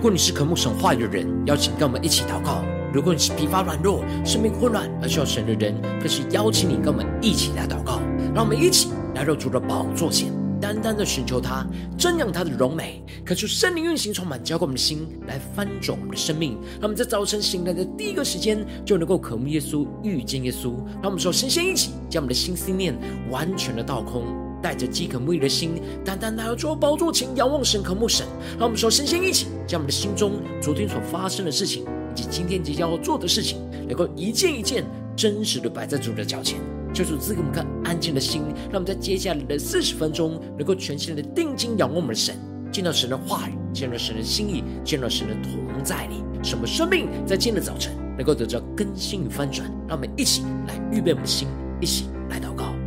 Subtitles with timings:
[0.00, 8.00] 如果你是渴慕神话语的人，邀请跟我们一起祷告；如果你是疲乏软弱、生命混乱而需要神的人，更是邀请你跟我们一起来祷告。
[8.34, 11.66] 让我们一起来到主的宝座前，单单的寻求他，
[11.98, 16.52] 瞻仰他的荣美，渴求圣灵运行充满，浇灌我们的心，来翻转我们的生命。
[16.80, 20.72] 让我们在早晨醒来的第一个时间，就能够渴慕耶稣、遇见耶稣。
[21.02, 22.98] 让我们说先先一起将我们的心思念
[23.30, 24.24] 完全的倒空。
[24.62, 28.26] 带着饥渴沐浴的心，单单来到主宝座前仰望神、渴慕神。
[28.58, 34.84] 让我们说，先先一起将我们的心中昨天所发生的事情，以及今天即将要做的事情，能够一件一件
[35.16, 36.58] 真实的摆在主的脚前，
[36.92, 42.36] 求主赐给我们个安静的心，让我们在接下来的四十分钟，能够全心的定睛仰望我们的神，
[42.70, 49.66] 见到神的话语，见到神的心意，见到神的同在里，什么生命在今天的早晨能够得到更新与翻转。
[49.88, 51.48] 让我们一起来预备我们的心，
[51.80, 52.79] 一起来祷告。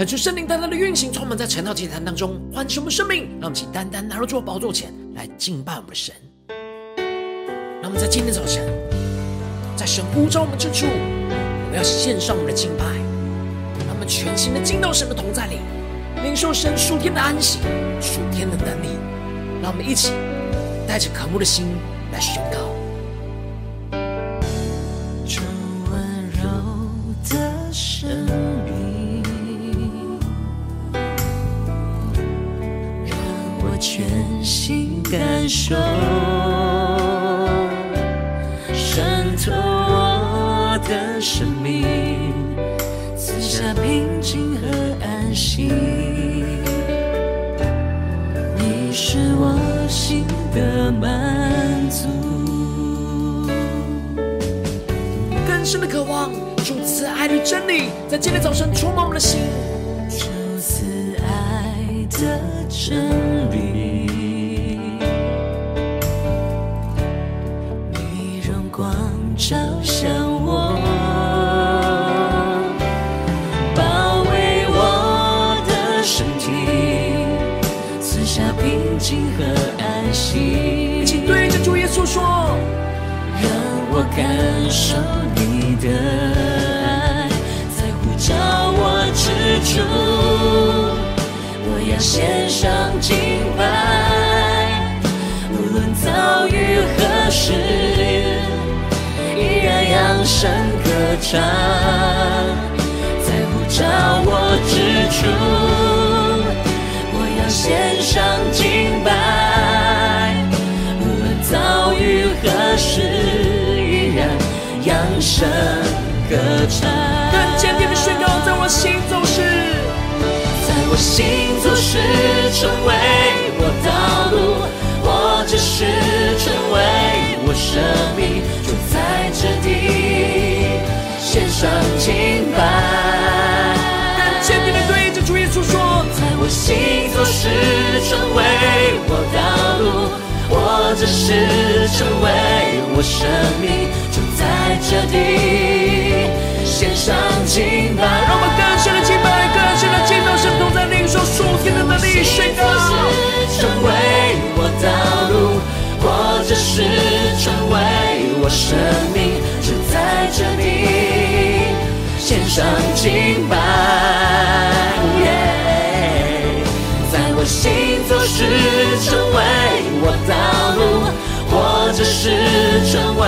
[0.00, 6.14] 恳求圣灵单单的运行，充满在晨祷祭坛当中，唤醒我们生命，让我们请单单来到主宝座前来敬拜我们的神。
[7.82, 8.66] 让我们在今天早晨，
[9.76, 12.86] 在神呼召我们之处，我们要献上我们的敬拜，
[13.84, 15.58] 让我们全心的进到神的同在里，
[16.22, 17.58] 领受神属天的安息、
[18.00, 18.96] 属天的能力。
[19.60, 20.14] 让我们一起
[20.88, 21.66] 带着渴慕的心
[22.10, 22.69] 来宣告。
[35.40, 35.74] 感受
[38.74, 42.34] 渗透我的生命，
[43.16, 44.68] 赐下平静和
[45.02, 45.72] 安息。
[48.58, 49.58] 你是我
[49.88, 52.06] 心的满足，
[55.48, 59.40] 更深的渴望，主赐爱的真理，在今天早晨充满我们的心。
[60.10, 60.26] 主
[60.58, 63.79] 赐爱的真理。
[69.50, 70.08] 照向
[70.44, 70.78] 我，
[73.74, 76.46] 包围我的身体，
[78.00, 79.42] 赐下平静和
[79.82, 81.02] 安息。
[81.04, 82.22] 请对着主耶稣说，
[83.42, 83.50] 让
[83.90, 84.94] 我感受
[85.34, 85.88] 你的
[86.86, 87.28] 爱，
[87.74, 88.32] 在呼召
[88.70, 89.82] 我之处，
[91.66, 93.16] 我要献上敬
[93.58, 94.94] 拜，
[95.50, 97.89] 无论遭遇何时。
[101.22, 101.40] 唱，
[103.22, 103.78] 在呼召
[104.24, 104.28] 我
[104.66, 104.72] 之
[105.14, 105.18] 处，
[107.12, 108.10] 我要献上
[108.50, 108.58] 敬
[109.04, 109.08] 拜。
[110.98, 112.00] 无论遭遇
[112.42, 112.44] 何
[112.76, 113.00] 时，
[113.76, 114.18] 依然
[114.84, 114.88] 扬
[115.20, 115.48] 声
[116.28, 116.36] 歌
[116.68, 116.88] 唱。
[117.30, 119.36] 更坚定的宣告，在我心中时，
[120.66, 121.98] 在我行走时，
[122.58, 122.90] 成为
[123.58, 123.88] 我道
[124.32, 124.36] 路，
[125.02, 125.84] 我只是
[126.38, 126.76] 成为
[127.46, 127.78] 我生
[128.16, 128.39] 命。
[131.60, 131.68] 上
[131.98, 133.76] 敬拜，
[134.40, 137.52] 坚定的对着主耶稣说，在我行走时
[138.08, 138.40] 成为
[139.04, 140.08] 我道路，
[140.48, 140.56] 或
[140.96, 141.36] 者是
[141.92, 143.28] 成为我生
[143.60, 144.40] 命，就在
[144.88, 146.32] 这里
[146.64, 147.12] 献上
[147.44, 148.08] 敬拜。
[148.08, 152.64] 让我们更深的敬拜，更深的敬拜，神同在领受属天的能力，宣告
[153.60, 153.92] 成为
[154.56, 154.88] 我道
[155.28, 155.60] 路，
[156.00, 156.88] 或者是
[157.36, 157.76] 成为。
[158.42, 158.72] 我生
[159.12, 160.79] 命就在这里
[162.30, 163.56] 献上敬拜
[167.10, 168.46] 在我行走时
[169.02, 169.36] 成为
[170.00, 170.32] 我道
[170.78, 171.10] 路，
[171.50, 172.30] 活着时
[172.86, 173.26] 成为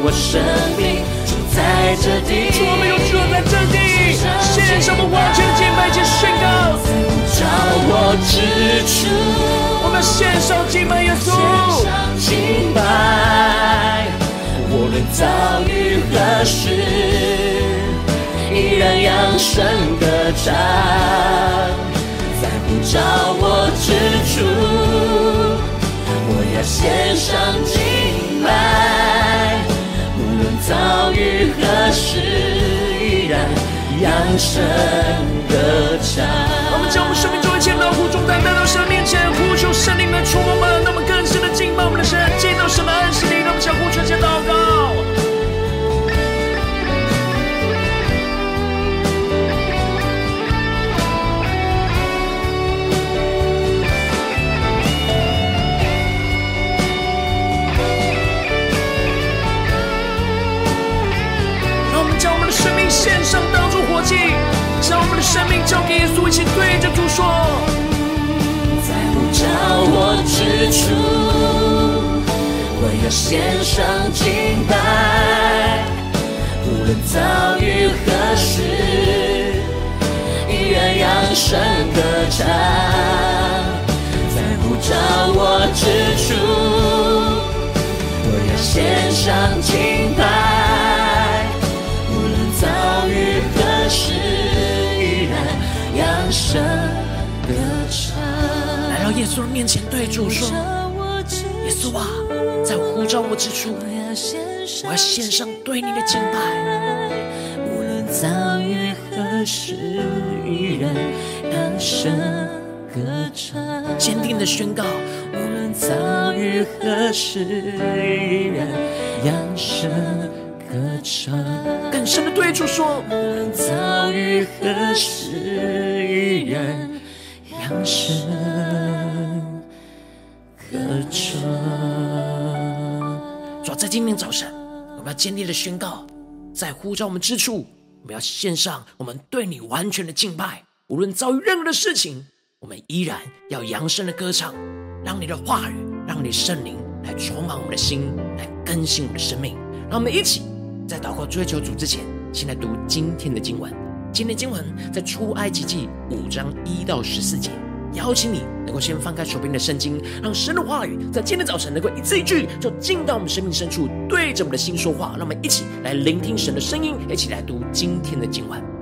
[0.00, 0.38] 我生
[0.78, 1.58] 命就在
[1.96, 2.54] 这地。
[2.56, 4.14] 主，我们有住在这地，
[4.54, 6.78] 献上我们完全的敬拜及宣告。
[7.34, 7.42] 找
[7.88, 8.32] 我之
[8.86, 9.10] 处，
[9.82, 14.06] 我们献上敬拜耶稣，献上敬拜。
[14.70, 15.26] 无论遭
[15.66, 17.65] 遇何时。
[18.56, 19.62] 依然扬声
[20.00, 20.54] 歌唱，
[22.40, 22.98] 在呼召
[23.36, 23.92] 我之
[24.32, 24.34] 处，
[26.28, 27.36] 我要献上
[27.66, 27.76] 敬
[28.42, 29.60] 拜，
[30.16, 31.60] 无论遭遇何
[31.92, 32.16] 事，
[32.98, 33.44] 依然
[34.00, 34.64] 扬声
[35.50, 35.52] 歌
[36.00, 36.24] 唱。
[36.72, 40.56] 我们将我们生命中一切劳苦重担带到神面前，呼求圣灵的触摸
[66.96, 67.26] 主说：
[68.88, 69.44] 在呼召
[69.92, 70.80] 我之处，
[72.80, 73.84] 我要献上
[74.14, 74.24] 敬
[74.66, 74.72] 拜，
[76.64, 77.14] 无论遭
[77.58, 78.62] 遇何事，
[80.48, 81.04] 依然扬
[81.34, 81.60] 声
[81.94, 82.00] 歌
[82.30, 82.48] 唱。
[84.34, 84.88] 在呼召
[85.34, 85.38] 我
[85.74, 85.84] 之
[86.24, 86.32] 处，
[88.24, 90.85] 我要献上敬拜。
[99.36, 100.48] 稣的面前，对主说
[101.66, 102.06] ：“耶稣啊，
[102.64, 106.38] 在呼召我之处，我要献上对你的敬拜。
[107.68, 109.74] 无论遭遇何时，
[110.46, 110.90] 依然
[111.52, 112.10] 扬声
[112.94, 113.02] 歌
[113.34, 113.62] 唱。
[113.98, 114.84] 坚定的宣告：
[115.34, 118.66] 无论遭遇何时，依然
[119.22, 119.90] 扬声
[120.66, 121.38] 歌唱。
[121.92, 125.28] 更深的对主说：无论遭遇何时，
[126.08, 126.88] 依然。”
[127.68, 128.14] 扬声
[130.86, 131.42] 歌唱。
[133.64, 134.48] 主要在今天早晨，
[134.96, 136.06] 我们要坚定的宣告，
[136.54, 137.66] 在呼召我们之处，
[138.02, 140.62] 我们要献上我们对你完全的敬拜。
[140.86, 142.24] 无论遭遇任何的事情，
[142.60, 143.18] 我们依然
[143.50, 144.54] 要扬声的歌唱，
[145.04, 145.74] 让你的话语，
[146.06, 149.56] 让你的圣灵来充满我们的心，来更新我们的生命。
[149.90, 150.42] 让我们一起
[150.86, 153.74] 在祷告追求主之前，先来读今天的经文。
[154.12, 157.50] 今天经文在出埃及记五章一到十四节，
[157.96, 165.14] 邀请你能够先放开手边的圣经，让神的话语在今天早晨能够一字一句就进到我们生命深处，对着我们的心说话。
[165.16, 168.75] 让我们一起来聆听神的声音，一起来读今天的经文。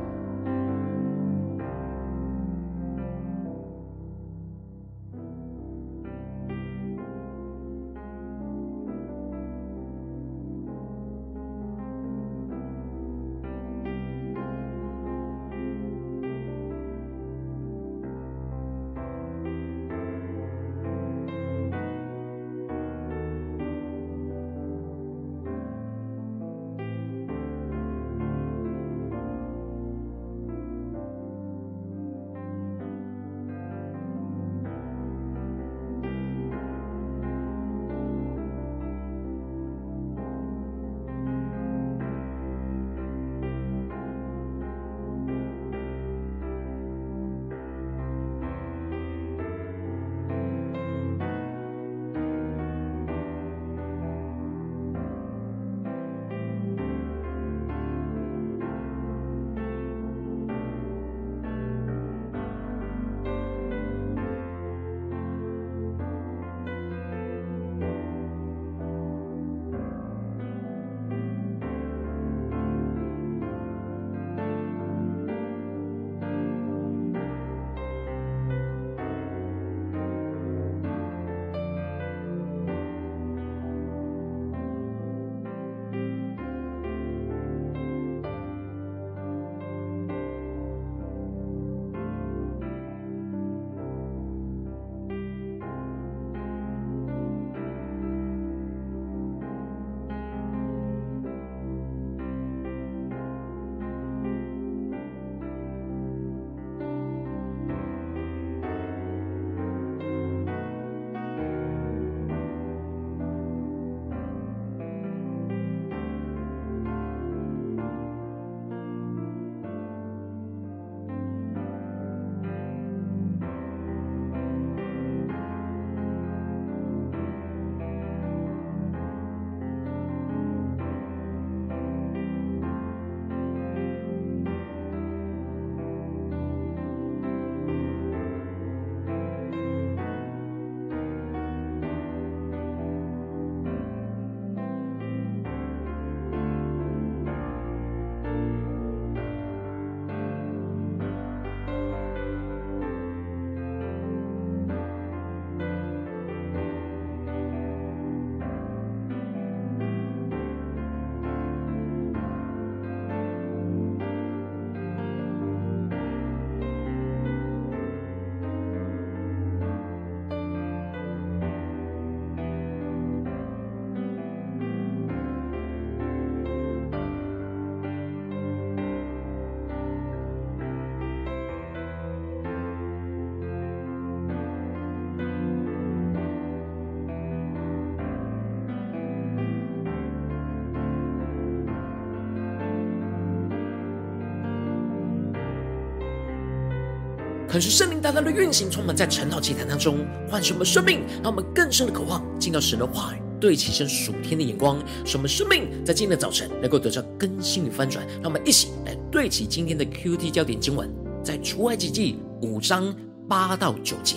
[197.54, 208.04] 可是圣灵大大的运行，充满在晨祷祭坛当中，唤醒我们生命，让我们更深的渴望进到神的话语，对齐神属天的眼光，使我们生命在今天的早晨能够得到更新与翻转。
[208.14, 210.92] 让我们一起来对齐今天的 QT 焦点经文，
[211.23, 212.92] 在出埃及记五章
[213.28, 214.16] 八到九节，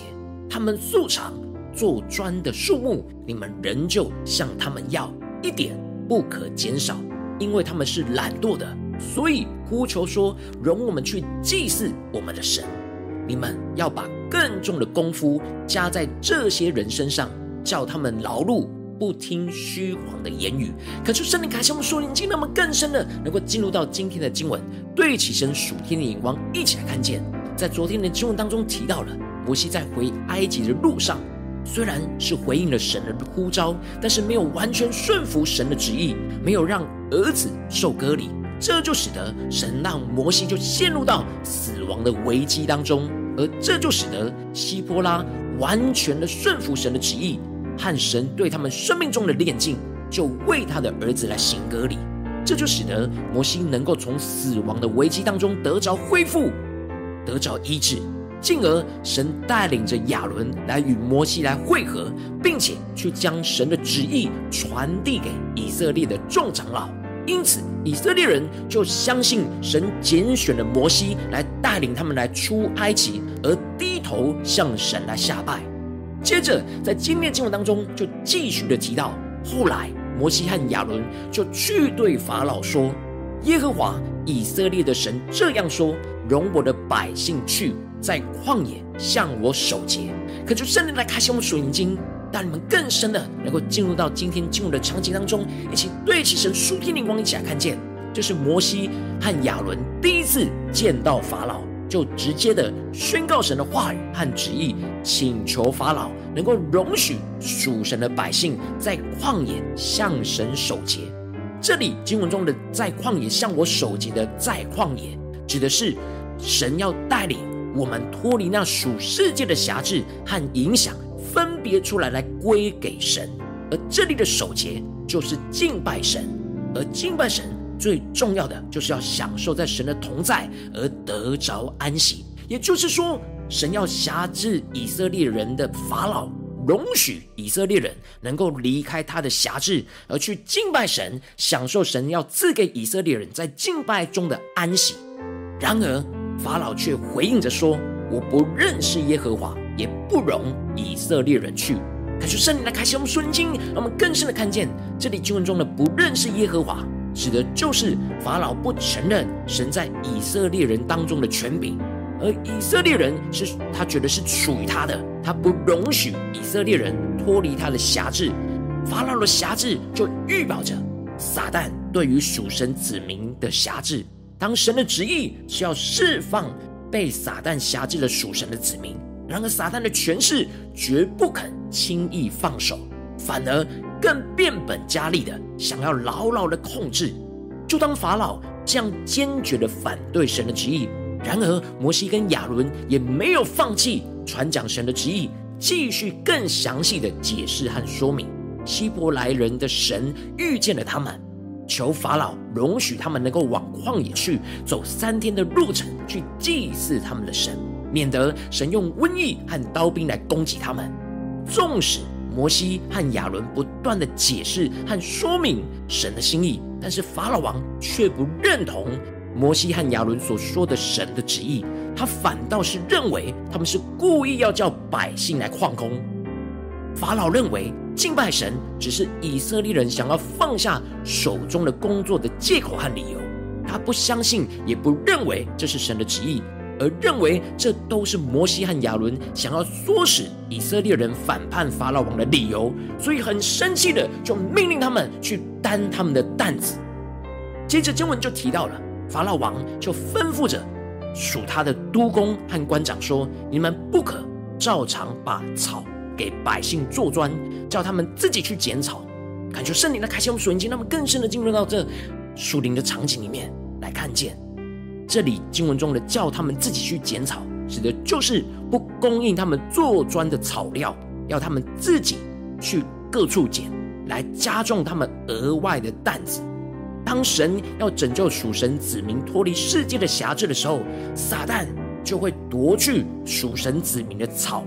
[0.50, 1.32] 他们素常
[1.72, 5.14] 做砖的数目，你们仍旧向他们要，
[5.44, 5.78] 一点
[6.08, 6.96] 不可减少，
[7.38, 8.66] 因为他们是懒惰的。
[8.98, 12.64] 所以呼求说：“容我们去祭祀我们的神。”
[13.28, 17.28] 你们要把更重的功夫加在这些人身上，
[17.62, 18.66] 叫他们劳碌，
[18.98, 20.72] 不听虚谎的言语。
[21.04, 24.58] 可是圣灵开启我们属灵眼睛，让我们更深的能够进入到今天的经文，
[24.96, 27.22] 对起身属天的眼光，一起来看见。
[27.54, 31.18] 在昨天的经文当中提到了摩西在回埃及的路上，
[31.64, 38.30] 虽然是回应了神的呼召，但是没有完全顺服神的旨意，没有让儿子受割礼。
[38.60, 45.24] 这就使得神让摩西就陷入到死亡的危机当中，而这就使得希波拉
[45.58, 47.38] 完全的顺服神的旨意，
[47.78, 49.76] 和神对他们生命中的炼净，
[50.10, 51.96] 就为他的儿子来行割礼。
[52.44, 56.50] 这就使得摩西能够从死亡的危机当中得着恢复，
[57.24, 57.98] 得着医治，
[58.40, 62.10] 进而神带领着亚伦来与摩西来会合，
[62.42, 66.88] 并且去将神的旨意传递给以色列的众长老。
[67.28, 75.60] 因此，以色列人就相信神拣选了摩西来带领他们来出埃及，而低头向神来下拜。
[76.22, 79.12] 接着，在今天的经文当中，就继续的提到，
[79.44, 82.90] 后来摩西和亚伦就去对法老说
[83.44, 85.94] ：“耶和华以色列的神这样说：
[86.30, 90.14] 容我的百姓去，在旷野向我守节。”
[90.46, 91.98] 可就圣灵来开启我们属灵眼睛。
[92.32, 97.78] 让你们更深的能够进入到今天进入的场景当中，一起对齐神属天灵光，一起来看见，
[98.12, 111.00] 就是摩西和亚伦第一次见到法老，就直接的宣告神的话语和旨意，请求法老能够容许属神的百姓在旷野向神守节。
[111.60, 115.94] 这里经文中的在旷野向我守节的在旷野，指的是
[116.38, 117.38] 神要带领
[117.74, 120.94] 我们脱离那属世界的辖制和影响。
[121.32, 123.28] 分别出来，来归给神，
[123.70, 126.28] 而这里的守节就是敬拜神，
[126.74, 127.44] 而敬拜神
[127.78, 132.24] 最重要的就是要享受在神的同在而得着安息。
[132.48, 136.28] 也就是说，神要辖制以色列人的法老，
[136.66, 144.94] 容许以色列人能够离开他的辖制，而去敬拜神，享受神要赐给以色列人在敬拜中的安息。
[145.60, 146.02] 然而，
[146.38, 147.78] 法老却回应着说
[148.10, 151.76] ：“我不认识耶和华。”也不容以色列人去。
[152.20, 154.68] 感谢圣灵来开启我们属灵经，让我们更深的看见
[154.98, 161.78] 这里经文中的不认识耶和华，指的就是法老不承认神在以色列人当中的权柄，
[162.20, 168.32] 而以色列人是他觉得是属于他的，他不容许以色列人脱离他的辖制。
[168.84, 170.74] 法老的辖制就预表着
[171.16, 174.04] 撒旦对于属神子民的辖制。
[174.38, 176.50] 当神的旨意是要释放
[176.90, 178.96] 被撒旦辖制的属神的子民。
[179.28, 182.78] 然而，撒旦的权势绝不肯轻易放手，
[183.18, 183.66] 反而
[184.00, 187.12] 更变本加厉的想要牢牢的控制。
[187.66, 190.88] 就当法老这样坚决的反对神的旨意，
[191.22, 198.26] 然而摩西跟亚伦也没有放弃传讲神的旨意，继续更详细的解释和说明。
[198.64, 201.20] 希伯来人的神遇见了他们，
[201.66, 207.58] 求法老容许他们能够往旷野去，走三天的路程，去祭祀他们的神。
[207.92, 210.92] 免得神用瘟疫和刀兵来攻击他们。
[211.46, 212.00] 纵使
[212.34, 218.86] 摩西和亚伦不断的解释和说明神的心意，但是法老王却不认同
[219.34, 221.64] 摩西和亚伦所说的神的旨意，
[221.96, 225.90] 他反倒是认为他们是故意要叫百姓来旷工。
[226.94, 233.18] 法老认为敬拜神只是以色列人想要放下手中的工作的借口和理由，
[233.66, 236.42] 他不相信，也不认为这是神的旨意。
[236.78, 246.78] 而认为这都是摩西和亚伦想要唆使以色列人反叛法老王的理由，所以很生气的就命令他们去担他们的担子。
[247.66, 250.64] 接着经文就提到了法老王就吩咐着
[251.14, 254.24] 属他的督工和官长说：“你们不可
[254.58, 255.84] 照常把草
[256.16, 257.30] 给百姓做砖，
[257.68, 259.04] 叫他们自己去剪草。”
[259.52, 261.84] 感觉圣灵的开启，我们属灵经，他们更深的进入到这
[262.34, 264.38] 属灵的场景里面来看见。
[265.08, 270.94] 这里经文中的叫他们自己去剪草，指的就是不供应他们做砖的草料，
[271.28, 272.18] 要他们自己
[272.60, 273.70] 去各处捡，
[274.06, 276.42] 来加重他们额外的担子。
[277.06, 280.80] 当神要拯救属神子民脱离世界的辖制的时候，
[281.14, 281.66] 撒旦
[282.04, 284.62] 就会夺去属神子民的草，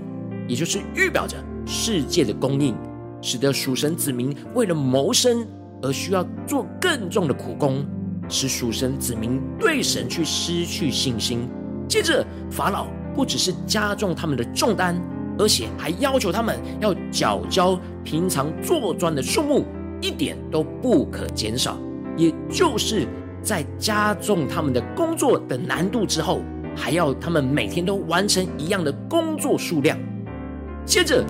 [0.48, 2.74] 也就是预表着世界的供应，
[3.20, 5.46] 使得属神子民为了谋生
[5.82, 7.86] 而需要做更重的苦工，
[8.32, 11.46] 使属神子民对神去失去信心。
[11.86, 14.98] 接着，法老不只是加重他们的重担，
[15.38, 19.66] 而且还要求他们要缴交平常做砖的数目，
[20.00, 21.78] 一点都不可减少。
[22.16, 23.06] 也就是
[23.42, 26.40] 在加重他们的工作的难度之后，
[26.74, 29.98] 还要他们每天都完成一样的工作数量。
[30.86, 31.24] 接着，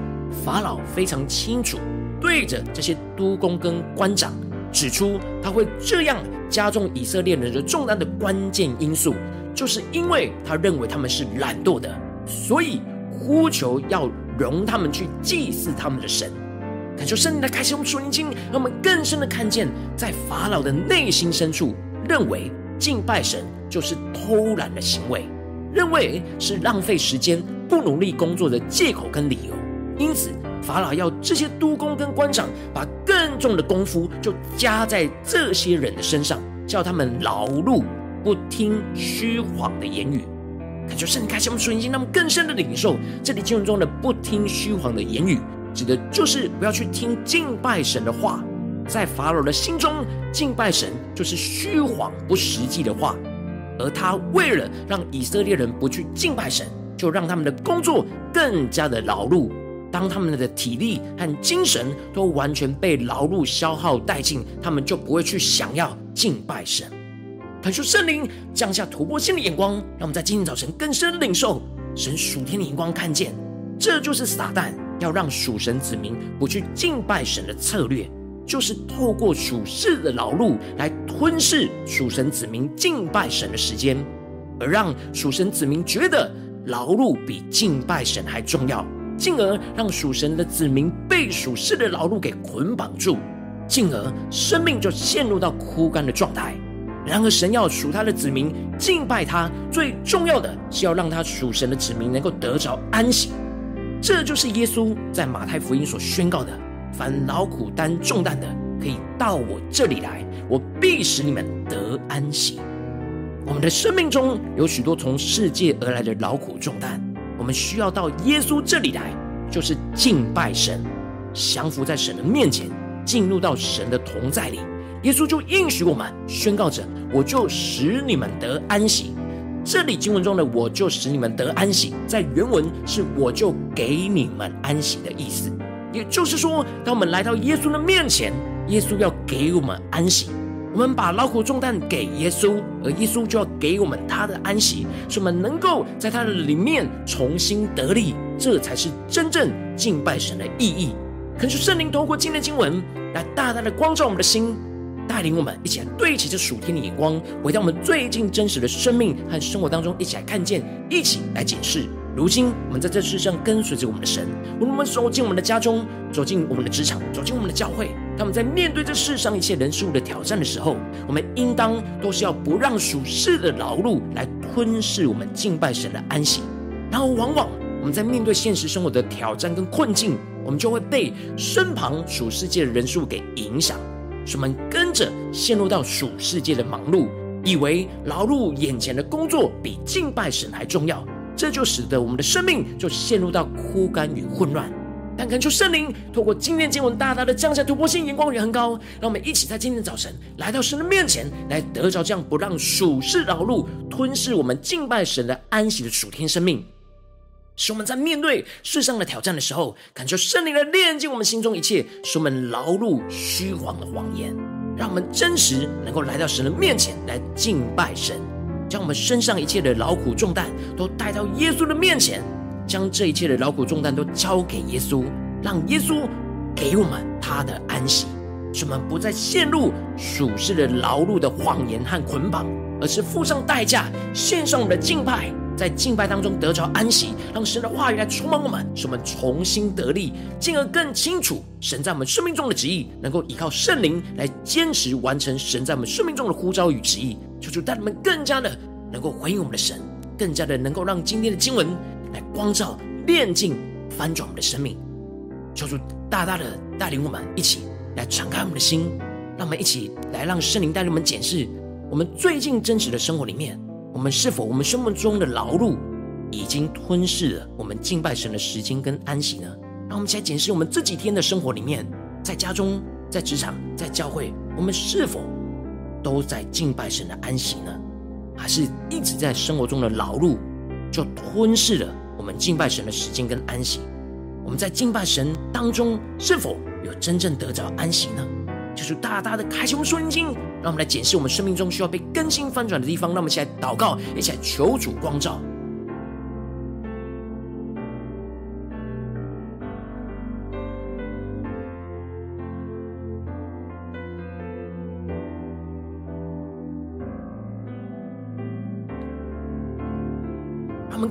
[0.44, 1.78] 法老非常清楚，
[2.20, 4.32] 对着这些督工跟官长
[4.72, 6.16] 指出，他会这样
[6.48, 9.14] 加重以色列人的重担的关键因素。
[9.54, 11.94] 就是因为他认为他们是懒惰的，
[12.26, 16.32] 所以呼求要容他们去祭祀他们的神。
[16.96, 21.74] 感受圣灵的开启，我们属灵经，让我们更深的看见，在法老的内心深处，
[22.08, 25.26] 认为敬拜神就是偷懒的行为，
[25.72, 29.54] 认为是浪费时间、不努力工作的借口跟理由。
[29.98, 30.30] 因此，
[30.62, 37.82] 法老要这些督工跟官长把更重的功夫就加在这些人的身上，叫他们劳碌。
[38.24, 40.24] 不听虚谎的言语，
[40.86, 45.40] 感觉圣开启我们属灵心，让我们更深的领受这里经文中的不听虚谎的言语，
[45.74, 48.40] 指的就是不要去听敬拜神的话。
[48.86, 53.16] 在法老的心中，敬拜神就是虚谎不实际的话，
[53.76, 56.64] 而他为了让以色列人不去敬拜神，
[56.96, 59.50] 就让他们的工作更加的劳碌。
[59.92, 66.90] 当他们的体力和精神都完全被劳碌消耗殆尽，他们就不会去想要敬拜神。
[67.62, 71.62] 恳求圣灵降下突破性的眼光，让我们在今天早晨更深领受
[71.94, 73.32] 神属天的眼光，看见
[73.78, 78.10] 这就是撒旦要让属神子民不去敬拜神的策略，
[78.46, 83.96] 就是透过属世的劳碌来吞噬属神子民敬拜神的时间，
[84.58, 86.28] 而让属神子民觉得
[86.66, 88.84] 劳碌比敬拜神还重要，
[89.22, 93.18] 进而让属神的子民被属世的劳碌给捆绑住，
[93.68, 96.56] 进而生命就陷入到枯干的状态。
[97.06, 103.30] 然而，神要属他的子民敬拜他，最重要的是要让他属神的子民能够得着安息。
[104.00, 106.50] 这就是耶稣在马太福音所宣告的
[106.92, 108.46] ：“凡劳苦担重担的，
[108.80, 112.58] 可以到我这里来，我必使你们得安息。”
[113.46, 117.00] 我们的生命中有许多从世界而来的劳苦重担，
[117.42, 119.12] 我们需要到耶稣这里来，
[119.50, 120.80] 就是敬拜神，
[121.34, 122.70] 降服在神的面前，
[123.04, 124.60] 进入到神的同在里。
[125.02, 129.12] 耶稣就应许我们，宣告着：“我就使你们得安息。”
[129.66, 135.50] 这里经文中的“我就使你们得安息”，在原文是“我就给你们安息”的意思。
[135.92, 138.32] 也就是说，当我们来到耶稣的面前，
[138.68, 140.30] 耶稣要给我们安息。
[140.72, 148.14] 我们把劳苦重担给耶稣，而耶稣就要给我们他的安息，使我们能够在他的里面重新得力。
[148.38, 150.94] 这才是真正敬拜神的意义。
[151.38, 152.82] 恳求圣灵透过今天经文，
[153.14, 154.56] 来大大的光照我们的心。
[155.08, 161.86] 带领我们一起来对齐这属天的眼光，回到我们最近真实的生命和生活当中，一起来看见，一起来解释。
[162.14, 164.28] 如今我们在这世上跟随着我们的神，
[164.60, 170.76] 我们走进我们的家中，走进我们的职场，走进我们的教会，他们在面对这世上一切人事物的挑战的时候，
[171.08, 176.42] 我们应当都是要不让属世的劳碌来吞噬我们敬拜神的安息。
[176.90, 177.48] 然后，往往
[177.80, 183.78] 我们在面对现实生活的挑战跟困境，我们就会被身旁属世界的人事物给影响。
[184.26, 187.08] 使我们跟着陷入到属世界的忙碌，
[187.42, 191.02] 以为劳碌眼前的工作比敬拜神还重要，
[191.36, 194.72] 这就使得我们的生命就陷入到枯干与混乱。
[195.14, 206.64] 但恳求圣灵透过今天经文大大的降下突破性眼光与恩膏，让我们一起在今天早晨来到神的面前，来得着这样不让属世劳碌吞噬我们敬拜神的安息的属天生命。
[207.56, 214.34] 使我们在面对世上的挑战的时候，感受圣灵来炼净我们心中一切，使我们劳碌虚谎的谎言，
[214.74, 218.18] 让我们真实能够来到神的面前来敬拜神，
[218.72, 220.46] 将我们身上一切的劳苦重担
[220.78, 222.22] 都带到耶稣的面前，
[222.66, 225.04] 将这一切的劳苦重担都交给耶稣，
[225.42, 226.08] 让耶稣
[226.56, 228.06] 给我们他的安息，
[228.50, 232.46] 使我们不再陷入属世的劳碌的谎言和捆绑，
[232.80, 235.30] 而是付上代价，献上我们的敬拜。
[235.54, 247.18] 在敬拜当中得着安息，让神的话语来充满我们，使我们重新得力，进而更清楚神在我们生命中的旨意，能够依靠圣灵来坚持完成神在我们生命中的呼召与旨意。
[247.42, 248.56] 求主带你们更加的
[248.92, 249.80] 能够回应我们的神，
[250.16, 251.66] 更加的能够让今天的经文
[252.12, 253.56] 来光照、炼净、
[253.90, 254.78] 翻转我们的生命。
[255.52, 255.76] 求主
[256.08, 256.44] 大大的
[256.78, 257.62] 带领我们一起
[257.96, 258.88] 来敞开我们的心，
[259.36, 261.48] 让我们一起来让圣灵带领我们检视
[261.90, 263.58] 我们最近真实的生活里面。
[263.92, 265.76] 我们是否我们生命中的劳碌
[266.30, 269.48] 已经吞噬了我们敬拜神的时间跟安息呢？
[269.88, 271.84] 让我们一起来检视我们这几天的生活里面，
[272.22, 275.20] 在家中、在职场、在教会，我们是否
[276.02, 277.72] 都在敬拜神的安息呢？
[278.36, 280.36] 还是一直在生活中的劳碌
[280.90, 283.80] 就吞噬了我们敬拜神的时间跟安息？
[284.44, 288.26] 我们在敬拜神当中，是否有真正得着安息呢？
[288.74, 290.26] 就是大大的开启我们属灵经，
[290.62, 293.10] 让我们来检视我们生命中需要被更新翻转的地方。
[293.10, 295.38] 让我们一起来祷告，一起来求主光照。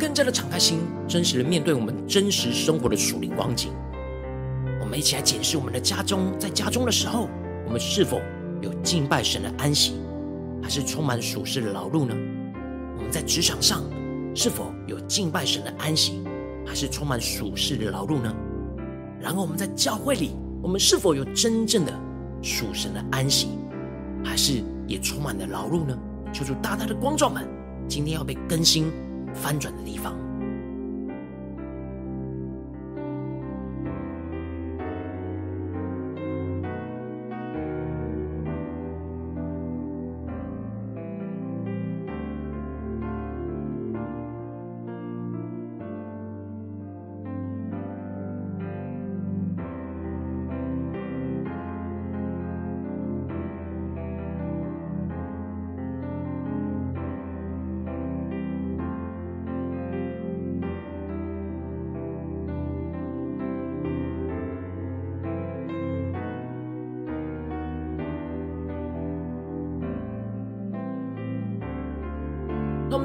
[0.01, 3.71] 更加的敞开心，真实的面对我们真实生活的属灵光景。
[4.79, 7.29] 我们一起来检视我们的家中，在家中的时候。
[7.67, 8.19] 我们是否
[8.61, 9.93] 有敬拜神的安息，
[10.61, 12.13] 还是充满属世的劳碌呢？
[12.97, 13.81] 我们在职场上
[14.35, 16.21] 是否有敬拜神的安息，
[16.65, 18.35] 还是充满属世的劳碌呢？
[19.21, 21.93] 然后我们在教会里，我们是否有真正的
[22.41, 23.49] 属神的安息，
[24.21, 25.97] 还是也充满了劳碌呢？
[26.33, 27.47] 求主大大的光照们，
[27.87, 28.91] 今天要被更新
[29.33, 30.30] 翻转的地方。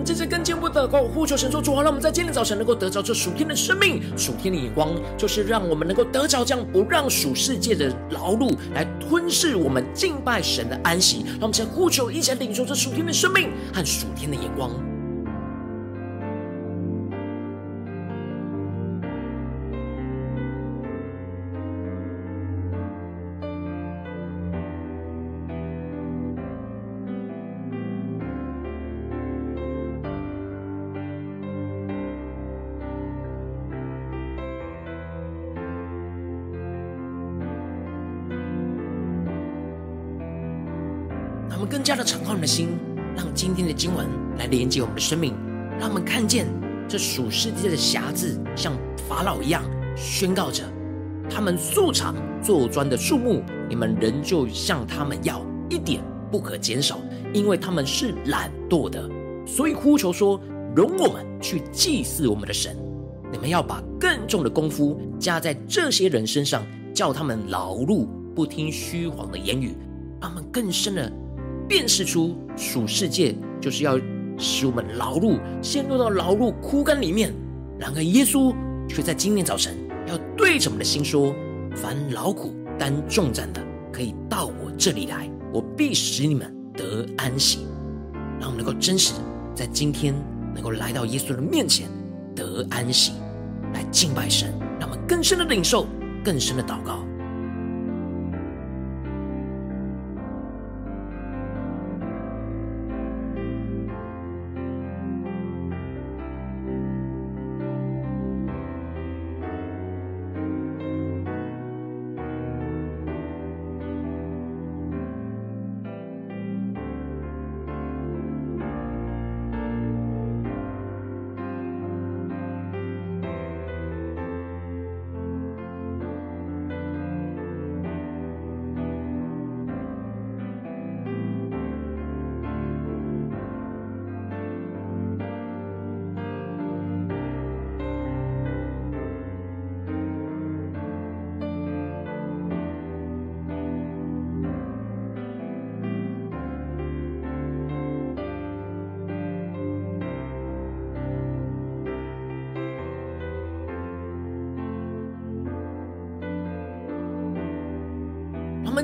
[0.07, 11.25] 这次更进一步的祷告，呼求神说：主啊，让我们在今天早晨能够得着这属天的生命、属天的眼光，就是让我们能够得着这样不让属世界的劳碌来吞噬我们敬拜神的安息。
[11.27, 14.71] 让我们先呼求，一起来领受这属天的生命和属天的眼光。
[41.77, 42.71] 更加的敞开我们的心，
[43.15, 44.07] 让今天的经文
[44.39, 45.35] 来连接我们的生命，
[45.79, 46.47] 让我们看见
[46.89, 48.73] 这属世界的辖制，像
[49.07, 49.63] 法老一样
[49.95, 50.65] 宣告着：
[51.29, 56.99] 他们素场做砖的数目，你们仍旧向他们要一点不可减少，
[57.35, 59.07] 因为他们是懒惰的。
[59.47, 60.41] 所以呼求说：
[60.75, 62.75] 容我们去祭祀我们的神。
[63.31, 69.77] 你们要把更重的功夫加在这些人身上，叫他们劳碌不听虚谎的言语，
[70.19, 71.13] 他们更深的。
[71.69, 73.99] 辨识出属世界就是要
[74.39, 77.33] 使我们劳碌陷入到劳碌枯干里面，
[77.79, 78.55] 然而耶稣
[78.89, 79.77] 却在今天早晨
[80.07, 81.35] 要对着我们的心说：
[81.75, 87.67] 凡劳苦担重担的，可以到我这里来，我必使你们得安息。
[88.39, 89.15] 让我们能够真实
[89.55, 90.15] 在今天
[90.55, 91.89] 能够来到耶稣的面前
[92.35, 93.13] 得安息，
[93.73, 95.87] 来敬拜神，让我们更深的领受，
[96.23, 97.06] 更深的祷告。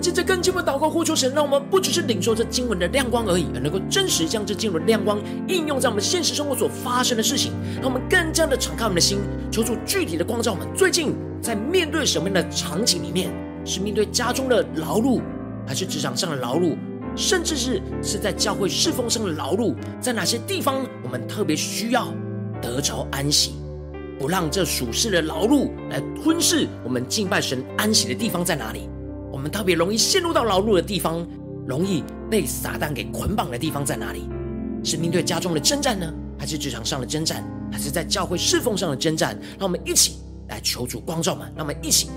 [0.03, 7.53] 接着更进一步祷告，呼求神，让我们不只是领受这经文的亮光而已，而能够真实将这经文的亮光应用在我们现实生活所发生的事情。
[7.77, 10.67] 让我们更加的敞开我们的心，求主具体的光照我们。
[10.77, 13.33] 最近在面对什么样的场景里面，
[13.65, 15.23] 是面对家中的劳碌，
[15.69, 16.77] 还是职场上的劳碌，
[17.15, 19.73] 甚至是是在教会侍奉上的劳碌？
[20.01, 22.12] 在哪些地方我们特别需要
[22.61, 23.53] 得着安息，
[24.19, 28.88] 不让这属世的劳碌来吞噬我们敬拜神安息的地方在哪里？
[29.42, 31.26] 我们特别容易陷入到劳碌的地方，
[31.66, 34.28] 容易被撒旦给捆绑的地方在哪里？
[34.85, 39.37] 是面对家中的征战呢，还是职场上的征战，还是在教会侍奉上的征战？
[39.59, 42.09] 让我们一起来求主光照们，让我们一起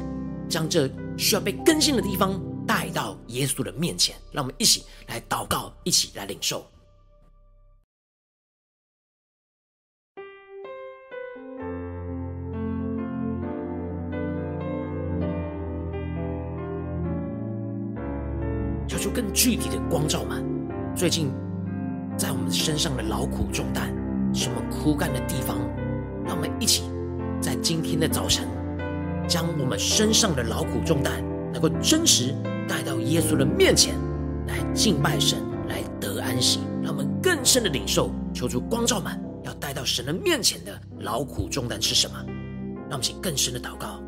[0.47, 6.63] 将这需要被更新的地方带到耶稣的面前，让我们一起来祷告，一起来领受。
[19.15, 20.43] 更具体的光照们，
[20.93, 21.31] 最近
[22.17, 23.87] 在我们身上的劳苦重担，
[24.33, 25.57] 什么枯干的地方，
[26.25, 26.83] 让我们一起
[27.39, 28.45] 在今天的早晨，
[29.25, 31.23] 将我们身上的劳苦重担，
[31.53, 32.35] 能够真实
[32.67, 33.95] 带到耶稣的面前，
[34.47, 36.59] 来敬拜神，来得安息。
[36.83, 42.15] 让我们更深的领受，求出光照们，要带到神的面前的劳苦重担是什么？
[42.89, 44.04] 让我们请更深的祷告。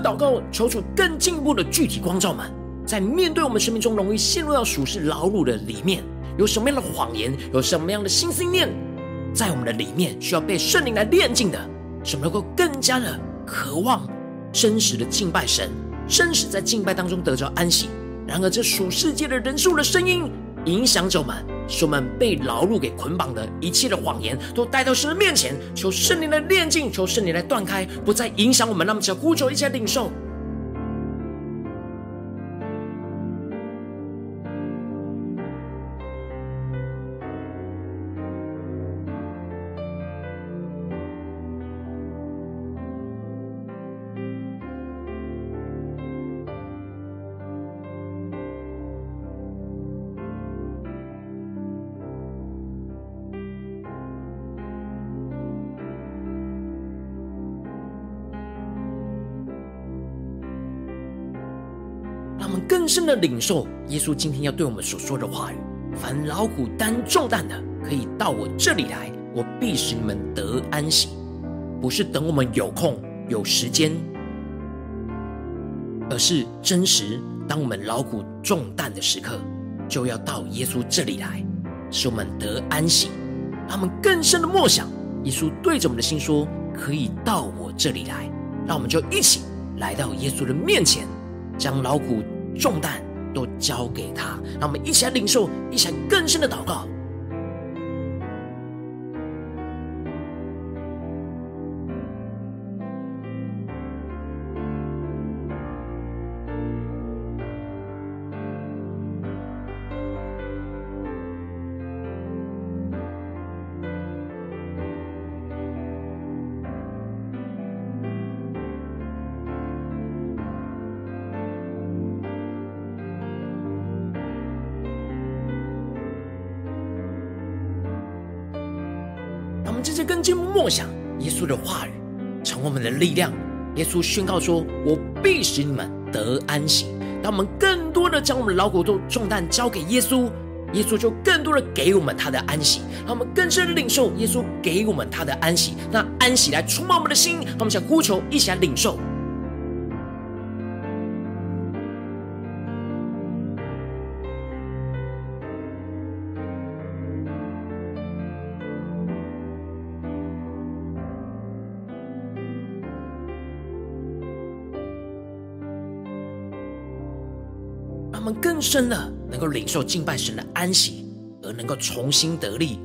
[0.00, 2.50] 祷告，求主更进一步的具体光照们，
[2.86, 6.02] 在面对我们生命中容易陷入到属世劳碌的里面，
[6.38, 8.68] 有什么样的谎言，有什么样的心思念，
[9.32, 11.58] 在我们的里面需要被圣灵来炼净的，
[12.02, 14.08] 使我们能够更加的渴望
[14.52, 15.70] 真实的敬拜神，
[16.08, 17.88] 真实在敬拜当中得着安息。
[18.26, 20.30] 然而，这属世界的人数的声音
[20.64, 21.36] 影响着我们。
[21.70, 28.86] 使我们被劳碌给捆绑的一切的谎言，都带到神的面前，求圣灵的炼净，求圣灵来断开，不再影响我们。
[28.86, 30.10] 那么，只要呼求，一切领受。
[62.90, 65.54] 深的领受耶稣今天要对我们所说的话语：
[65.94, 71.10] 凡劳苦担重担的，可以到我这里来，我必使你们得安息。
[71.80, 73.92] 不是等我们有空有时间，
[76.10, 79.38] 而是真实当我们劳苦重担的时刻，
[79.88, 81.46] 就要到耶稣这里来，
[81.92, 83.08] 使我们得安息。
[83.68, 84.88] 让我们更深的默想，
[85.22, 88.28] 耶稣对着我们的心说：可以到我这里来。
[88.66, 89.42] 让我们就一起
[89.78, 91.06] 来到耶稣的面前，
[91.56, 92.20] 将劳苦。
[92.60, 93.02] 重担
[93.34, 96.86] 都交给他，让我们一起来领受，一起来更深的祷告。
[130.10, 130.88] 更进一步默想
[131.20, 131.92] 耶稣的话语，
[132.42, 133.32] 成为我们的力量。
[133.76, 136.86] 耶稣宣告说：“我必使你们得安息。”
[137.22, 140.28] 当我们更多的将我们的劳苦重担交给耶稣，
[140.72, 142.80] 耶稣就更多的给我们他的安息。
[143.06, 147.36] 让我们更深领受耶稣给我们他的安息，那安息来充满我们的心。
[147.46, 148.98] 让我们想呼求，一起来领受。
[168.70, 171.04] 真的能够领受敬拜神的安息，
[171.42, 172.78] 而能够重新得力，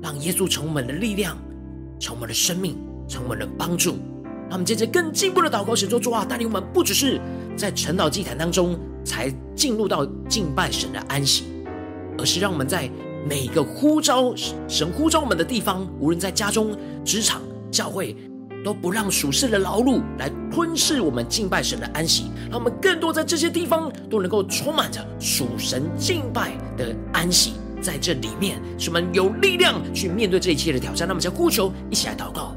[0.00, 1.36] 让耶稣成为我们的力量，
[1.98, 2.76] 成为我们的生命，
[3.08, 3.96] 成为我们的帮助。
[4.48, 7.20] 让我们接着更进一步的祷告，神说：主啊，带领我们不只是
[7.56, 11.46] 在晨祷祭坛当中才进入到敬拜神的安息，
[12.16, 12.88] 而是让我们在
[13.28, 14.32] 每个呼召
[14.68, 17.42] 神呼召我们的地方，无论在家中、职场、
[17.72, 18.16] 教会。
[18.64, 31.06] 都不让属世的劳碌来吞噬我们敬拜神的安息，让我们更多在这些地方都能够充满着属神敬拜的安息，在这里面，使我们有力量去面对这一切的挑战。
[31.06, 32.56] 那么，将呼求，一起来祷告。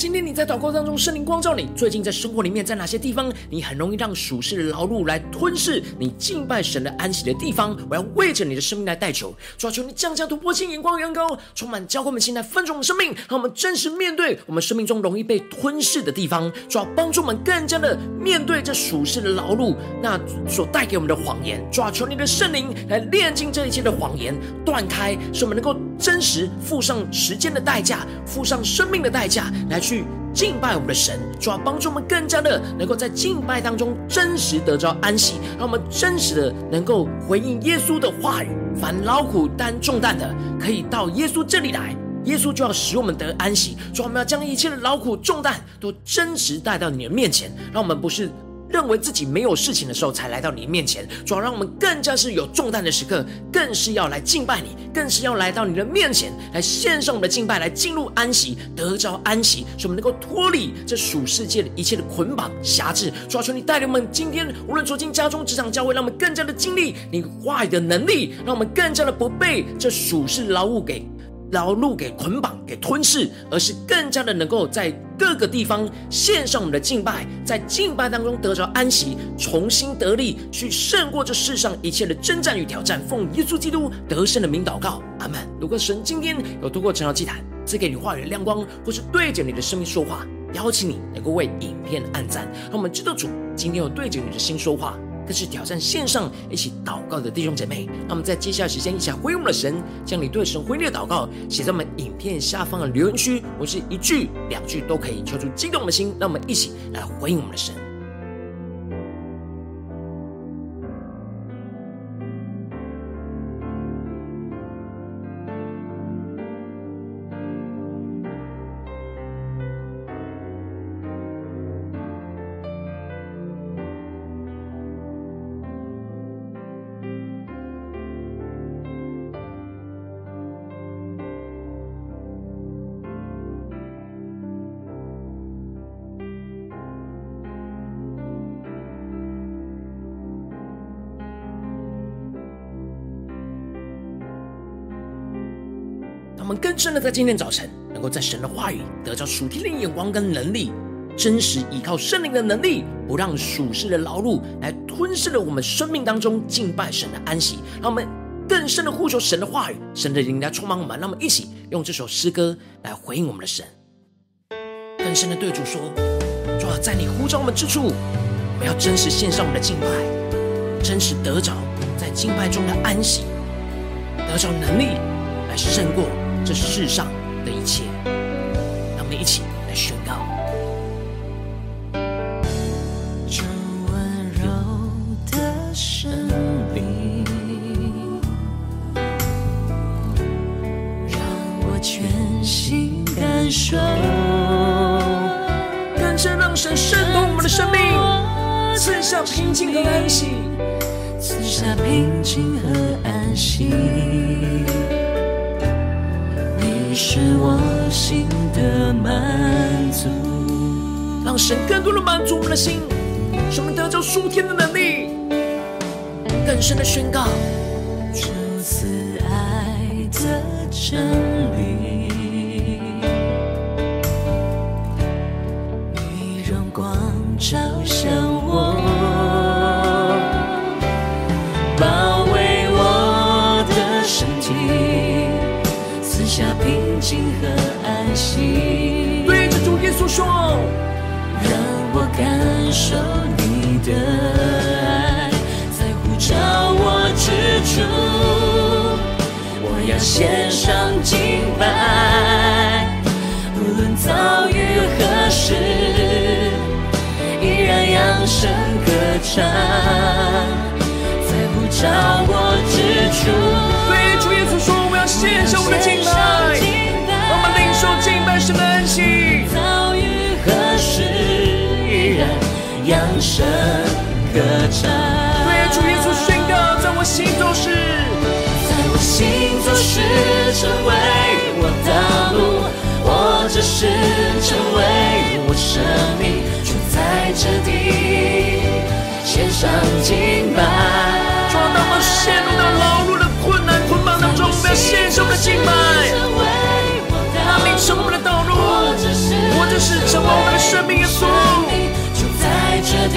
[0.00, 1.68] 今天你在祷告当中，圣灵光照你。
[1.76, 7.76] 最近在生活里面，在哪些地方你很容易让属世的劳碌来吞噬你敬拜神的安息的地方？
[7.90, 16.50] 我要为着你的生命来代求，主啊，求你降下突破性眼光，远高，充满教会我们心来分盛我们生命，让我们真实面对我们生命中容易被吞噬的地方。
[16.66, 21.62] 主啊，帮助我们更加的面对这属世的劳碌，那所带给我们的谎言。
[21.70, 24.34] 主啊，求你的圣灵来炼净这一切的谎言，
[24.64, 29.78] 断开，使我们能够真实付上时间的代价，付上生命的代价来。
[29.80, 38.48] 去敬拜我们的神，主要帮助我们更加的能够在敬拜当中真实得着安息，让我们真实的能够回应耶稣的话语。
[38.80, 43.76] 凡劳苦担重担的，可以到耶稣这里来，耶稣就要使我们得安息。
[43.92, 48.30] 主，我们要将一切的劳苦重担都真实带到你的面前，让我们不是。
[48.72, 63.12] 认为自己没有事情的时候，才来到你面前，主要让我们更加是有重担的时刻，更是要来敬拜你，更是要来到你的面前，来献上我们的敬拜，来进入安息，得着安息，使我们能够脱离这属世界的一切的捆绑辖制。
[63.28, 71.04] 主要求你带领我们今天无论走进家中、职场、教会，让我们更加的经历你话语的能力，让我们更加的不被这属世劳务给。
[71.52, 83.00] 劳碌给捆绑、给吞噬，而是更加的能够在各个地方献上我们的敬拜，在敬拜当中得着安息，重新得力，去胜过这世上一切的征战与挑战。
[83.06, 85.40] 奉耶稣基督得胜的名祷告，阿门。
[85.60, 94.96] 如果神今天有透过晨祷祭坛赐给你话语的亮光，或是对着你的生命说话，邀请你能够为影片按赞，让我们知道主今天有对着你的心说话。
[95.30, 107.89] 但是挑战线上一起祷告的弟兄姐妹，那么在接下来时间，一起来回应我们的神，将你对神回应的祷告写在我们影片下方的留言区，我是一句两句都可以，敲出激动的心，让我们一起来回应我们的神。
[146.52, 150.72] 们更深的在今天早晨，能够在神的话语得着属天的眼光跟能力，
[151.16, 157.60] 真实依靠圣灵的能力，不让属世的劳碌来吞噬了我们生命当中敬拜神的安息。
[157.80, 158.04] 让我们
[158.48, 160.98] 更深的呼求神的话语，神的灵来充满我们。
[160.98, 163.64] 让我们一起用这首诗歌来回应我们的神，
[164.98, 165.80] 更深的对主说：
[166.58, 171.52] 主啊，在你呼召我们之处，我们要真实献上我们的敬拜，真实得着
[171.96, 173.22] 在敬拜中的安息，
[174.26, 174.96] 得着能力
[175.48, 176.02] 来胜过。
[176.44, 177.06] 这世上
[177.44, 177.84] 的一切，
[178.96, 180.14] 让我们一起来宣告。
[183.28, 183.44] 这
[183.86, 184.48] 温柔
[185.30, 186.10] 的生
[186.74, 187.24] 命，
[191.08, 191.20] 让
[191.62, 192.10] 我全
[192.42, 193.76] 心感受，
[195.96, 197.80] 更深让神渗透我们的生命，
[198.76, 200.30] 赐下平静和安息，
[211.30, 212.80] 让神更多的满足我们的心，
[213.52, 215.10] 使我们得着属天的能力，
[216.44, 217.28] 更深的宣告。
[218.12, 218.26] 这
[218.60, 219.78] 次爱
[220.10, 221.00] 的真
[221.56, 222.10] 理，
[225.94, 226.98] 你让光
[227.38, 227.56] 照
[242.80, 242.96] 守
[243.36, 243.92] 你的
[244.88, 245.30] 爱，
[245.70, 246.34] 在呼召
[246.80, 246.82] 我
[247.14, 247.28] 之
[247.68, 247.82] 处，
[249.62, 250.49] 我要先
[289.24, 289.70] 献上
[290.02, 290.62] 敬拜。
[291.50, 295.70] 主啊，当我们陷入到劳碌的困难捆绑当中，我们要献上我们的敬拜。
[297.82, 301.24] 是我们的道路，我这是成为我们的生命耶稣。
[302.12, 302.44] 就在
[302.84, 303.16] 这地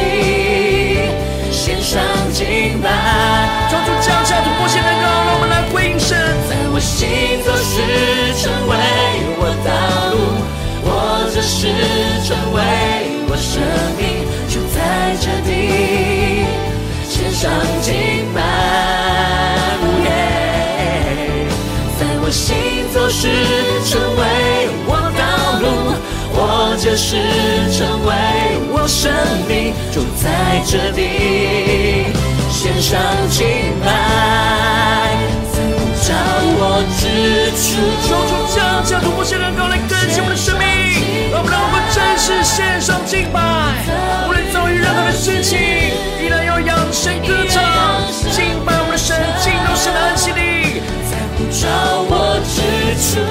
[17.44, 17.94] 上敬
[18.34, 18.40] 拜。
[22.00, 22.56] 在我心
[22.94, 23.28] 走时
[23.84, 25.66] 成为我道路，
[26.32, 26.40] 我
[26.80, 27.20] 就是
[27.76, 28.16] 成为
[28.72, 29.12] 我生
[29.46, 32.16] 命，就在这里
[32.50, 33.44] 献上敬
[33.84, 33.92] 拜。
[35.52, 36.16] 在呼召
[36.56, 37.76] 我之处，
[38.08, 40.64] 求主降下突破性的高来更新我们的生命，
[41.30, 43.84] 让我们让我们真实献上敬拜，
[44.30, 45.60] 无论遭遇任何的事情，
[53.14, 53.26] 之处，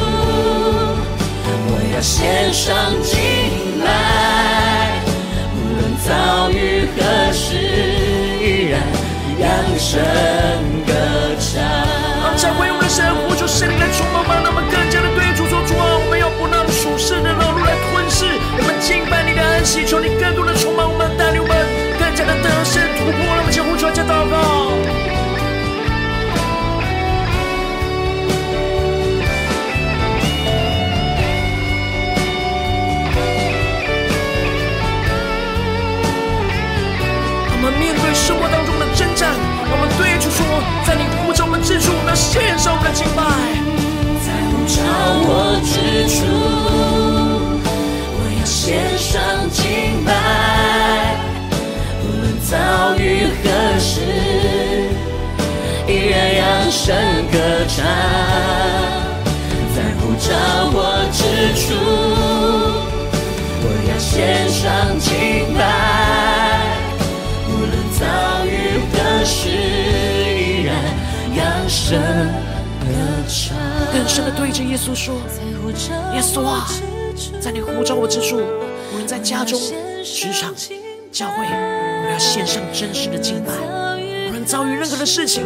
[1.66, 2.70] 我要献上
[3.02, 3.18] 敬
[3.82, 5.02] 拜，
[5.50, 7.02] 无论遭遇何
[7.34, 7.58] 时，
[8.38, 8.78] 依然
[9.42, 9.98] 扬声
[10.86, 10.94] 歌
[11.34, 11.58] 唱。
[12.22, 21.56] 让教会我们的神呼求圣灵来充满吧，让我们更加的对主说主啊，我们要不让属世的劳碌来吞噬我们敬拜你的安息，求你更多的充满我们，带领我们
[21.98, 25.01] 更加的得胜突破，让我们将呼求加祷告。
[56.84, 56.92] 声
[57.30, 57.86] 歌唱。
[59.72, 60.34] 在呼召
[60.74, 60.76] 我
[61.12, 61.22] 之
[61.54, 61.78] 处，
[63.62, 65.62] 我要献上敬拜，
[67.46, 68.02] 无论遭
[68.44, 69.48] 遇何时，
[70.34, 70.74] 依然
[71.36, 72.02] 扬声
[72.80, 72.90] 歌
[73.28, 73.54] 唱。
[73.92, 75.14] 更深的对着耶稣说
[76.16, 76.66] ：“耶稣啊，
[77.40, 78.40] 在你呼召我之处，
[78.92, 79.56] 无论在家中、
[80.02, 80.52] 职场、
[81.12, 83.52] 教会，我要献上真实的敬拜。
[84.26, 85.44] 无论遭遇任何的事情，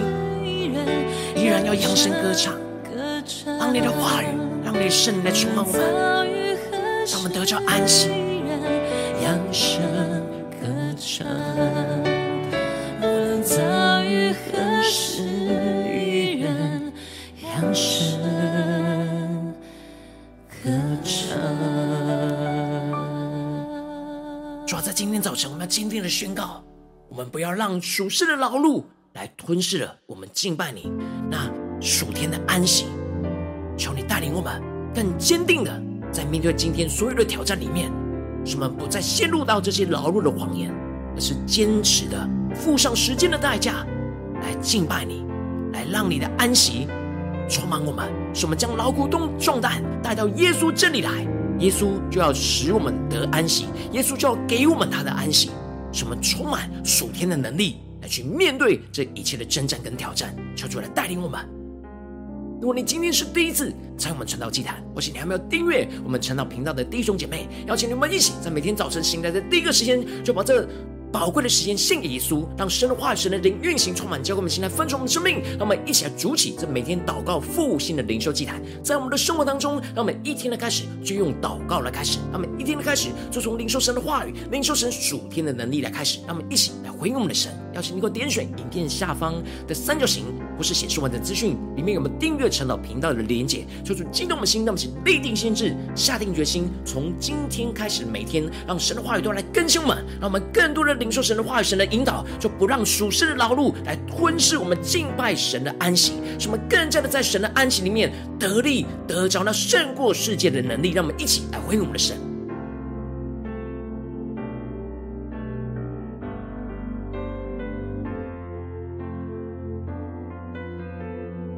[1.35, 2.55] 依然要扬声歌唱，
[3.59, 4.27] 让你的话语，
[4.65, 5.81] 让你的圣灵来充满我们，
[7.07, 8.11] 让我们得着安息。
[9.23, 9.81] 扬声
[10.51, 10.67] 歌
[10.99, 11.27] 唱，
[13.01, 13.57] 无论遭
[14.03, 16.93] 遇何时，依然
[17.43, 18.21] 扬声
[20.49, 20.71] 歌
[21.03, 21.37] 唱。
[24.67, 26.63] 主要在今天早晨，我们要坚定的宣告：
[27.09, 28.85] 我们不要让属世的劳碌
[29.17, 30.93] 来吞噬了我们敬拜你
[31.31, 31.51] 那
[31.81, 32.85] 属天的安息。
[33.75, 34.63] 求你带领我们
[34.95, 37.91] 更坚定的在面对今天所有的挑战里面，
[38.45, 40.71] 使我们不再陷入到这些劳碌的谎言，
[41.15, 43.87] 而是坚持的付上时间的代价
[44.43, 45.25] 来敬拜你，
[45.73, 46.87] 来让你的安息
[47.49, 51.27] 充满我们，使我们将劳苦重重担带到耶稣这里来，
[51.59, 55.51] 耶稣就要使我们得安息，耶稣就要给我们他的安息。
[55.93, 60.35] 使我们充满属天的能力，来去面对这一切的征战跟挑战。
[60.55, 61.41] 求主来带领我们。
[62.59, 70.67] 如果你今天是第一次参与我们晨道祭坛，而且你还没有订阅我们晨道频道的第一兄姐妹，邀请你们一起在每天早晨醒来的第一个时间，就把这
[71.13, 75.43] 宝贵的时间献给耶稣，让神的话语、神的灵运行充满，教会我们现在分盛我们的生命。
[75.53, 87.51] 让我们一起来筑起这每天祷告复兴的灵修祭坛，在我们的生活当中，让我们一天的开始就用祷告来开始，让我们一天的开始就从灵修神的话语、灵修神属天的能力来开始，让我们一起来回应我们的神。
[87.75, 89.35] 邀请你给我点选影片下方
[89.67, 90.25] 的三角形，
[90.57, 112.26] 或是显示完整资讯里面有没有订阅陈老频道的连结，求主激动的心，那么请立定心志，下定决心，从今天开始每天让神的话语都来更新我们，让我们更多的领受神的话语、神的引导，就不让属世的劳碌来吞噬我们敬拜神的安息，使我们更加的在神的安息里面得力得着那胜过世界的能力，让我们一起来回应我们的神。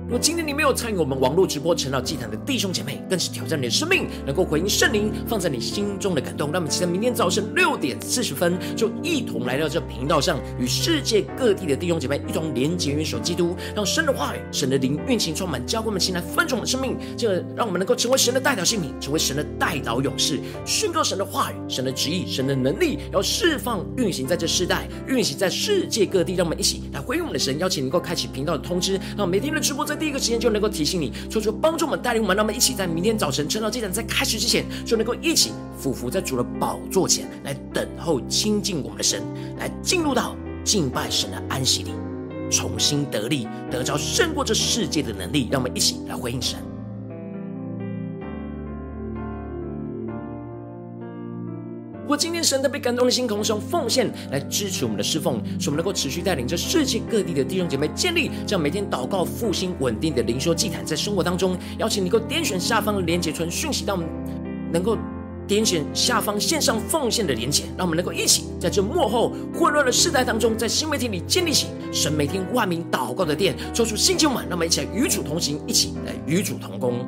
[0.09, 6.51] 如果今天你没有参与我们网络直播晨祷祭坛的弟兄姐妹，更是挑战你的生命，能够回应圣灵放在你心中的感动。
[6.51, 26.35] 让我们期待明天早晨六点四十分，就一同来到这频道上，与世界各地的弟兄姐妹一同连结、元首基督，让神的话语、神的灵运行充满，教会们前来分盛的生命，这让我们能够成为神的代表性命，成为神的代祷勇士，宣告神的话语、神的旨意、神的能力，要释放运行在这世代，运行在世界各地。
[26.35, 29.98] 让我们一起来回应我们的神，邀请能够开启频道的通知，让每天的直播在。
[29.99, 39.23] 第一个时间就能够提醒你，求主帮助我们带领我们，让我们一起在明天早晨晨祷祭坛在开始之前，就能够一起俯伏在主的宝座前来等候亲近我们的神，
[39.59, 41.91] 来进入到敬拜神的安息里，
[42.51, 45.49] 重新得力，得着胜过这世界的能力。
[45.51, 46.59] 让我们一起来回应神。
[52.09, 64.09] 如果今天神特别感动的心，同时用奉献来支持我们的侍奉，使我们能够持续带领着世界各地的弟兄姐妹建立这样每天祷告复兴稳定的灵修祭坛，在生活当中，邀请你能够点选下方的连结传讯息，到我们
[64.73, 64.97] 能够
[65.47, 77.07] 点选下方线上奉献的连结，让我们能够一起在这幕后混乱的世代当中，在新媒体里建立起神每天万名祷告的殿，做出新旧满，让我们一起来与主同行，一起来与主同工。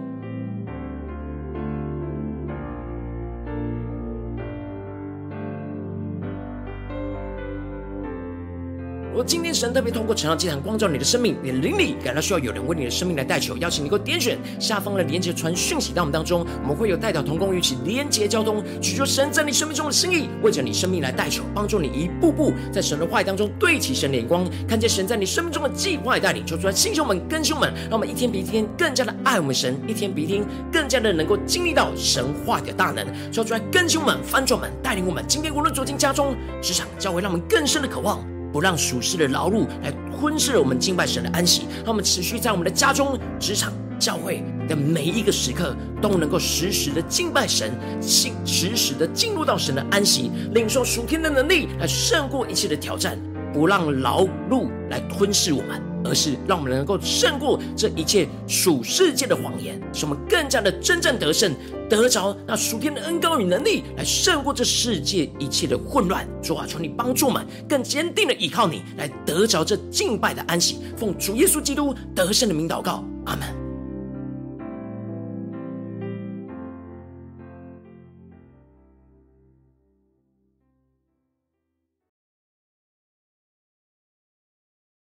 [9.24, 38.29] 今天神特别通过晨祷祭坛光照你的生命，你的灵里感到需要有人为你的生命来代求，邀请你给我点选下方的连接传讯息到我们当中，我们会有代表同工与其连结交通，取求神在你生命中的心意，为着你生命来代求，帮助你一步步在神的话语当中对齐神的眼光，看见神在你生命中的计划带领，求出来弟兄们、更新们，让我们一天比一天更加的爱我们神，一天比一天更加的能够经历到神话的大能，求出来更新们、翻转们，带领我们今天无论走进家中、职场、教会，让我们更深的渴望。
[38.52, 53.18] 不让属世的劳碌来吞噬我们敬拜神的安息，让我们持续在我们的家中、职场、教会的每一个时刻，都能够时时的敬拜神，进时时的进入到神的安息，领受属天的能力，来胜过一切的挑战，
[53.52, 55.89] 不让劳碌来吞噬我们。
[56.04, 61.54] 而是让我们能够胜过这一切属世界的谎言，使我们更加的真正得胜，
[61.88, 66.26] 得着那属天的恩高与能力，来胜过这世界一切的混乱。
[66.42, 70.78] 主啊，求你帮助我们更坚定的依靠你，来得着这敬拜的安息。
[70.96, 73.59] 奉主耶稣基督得胜的名祷告，阿门。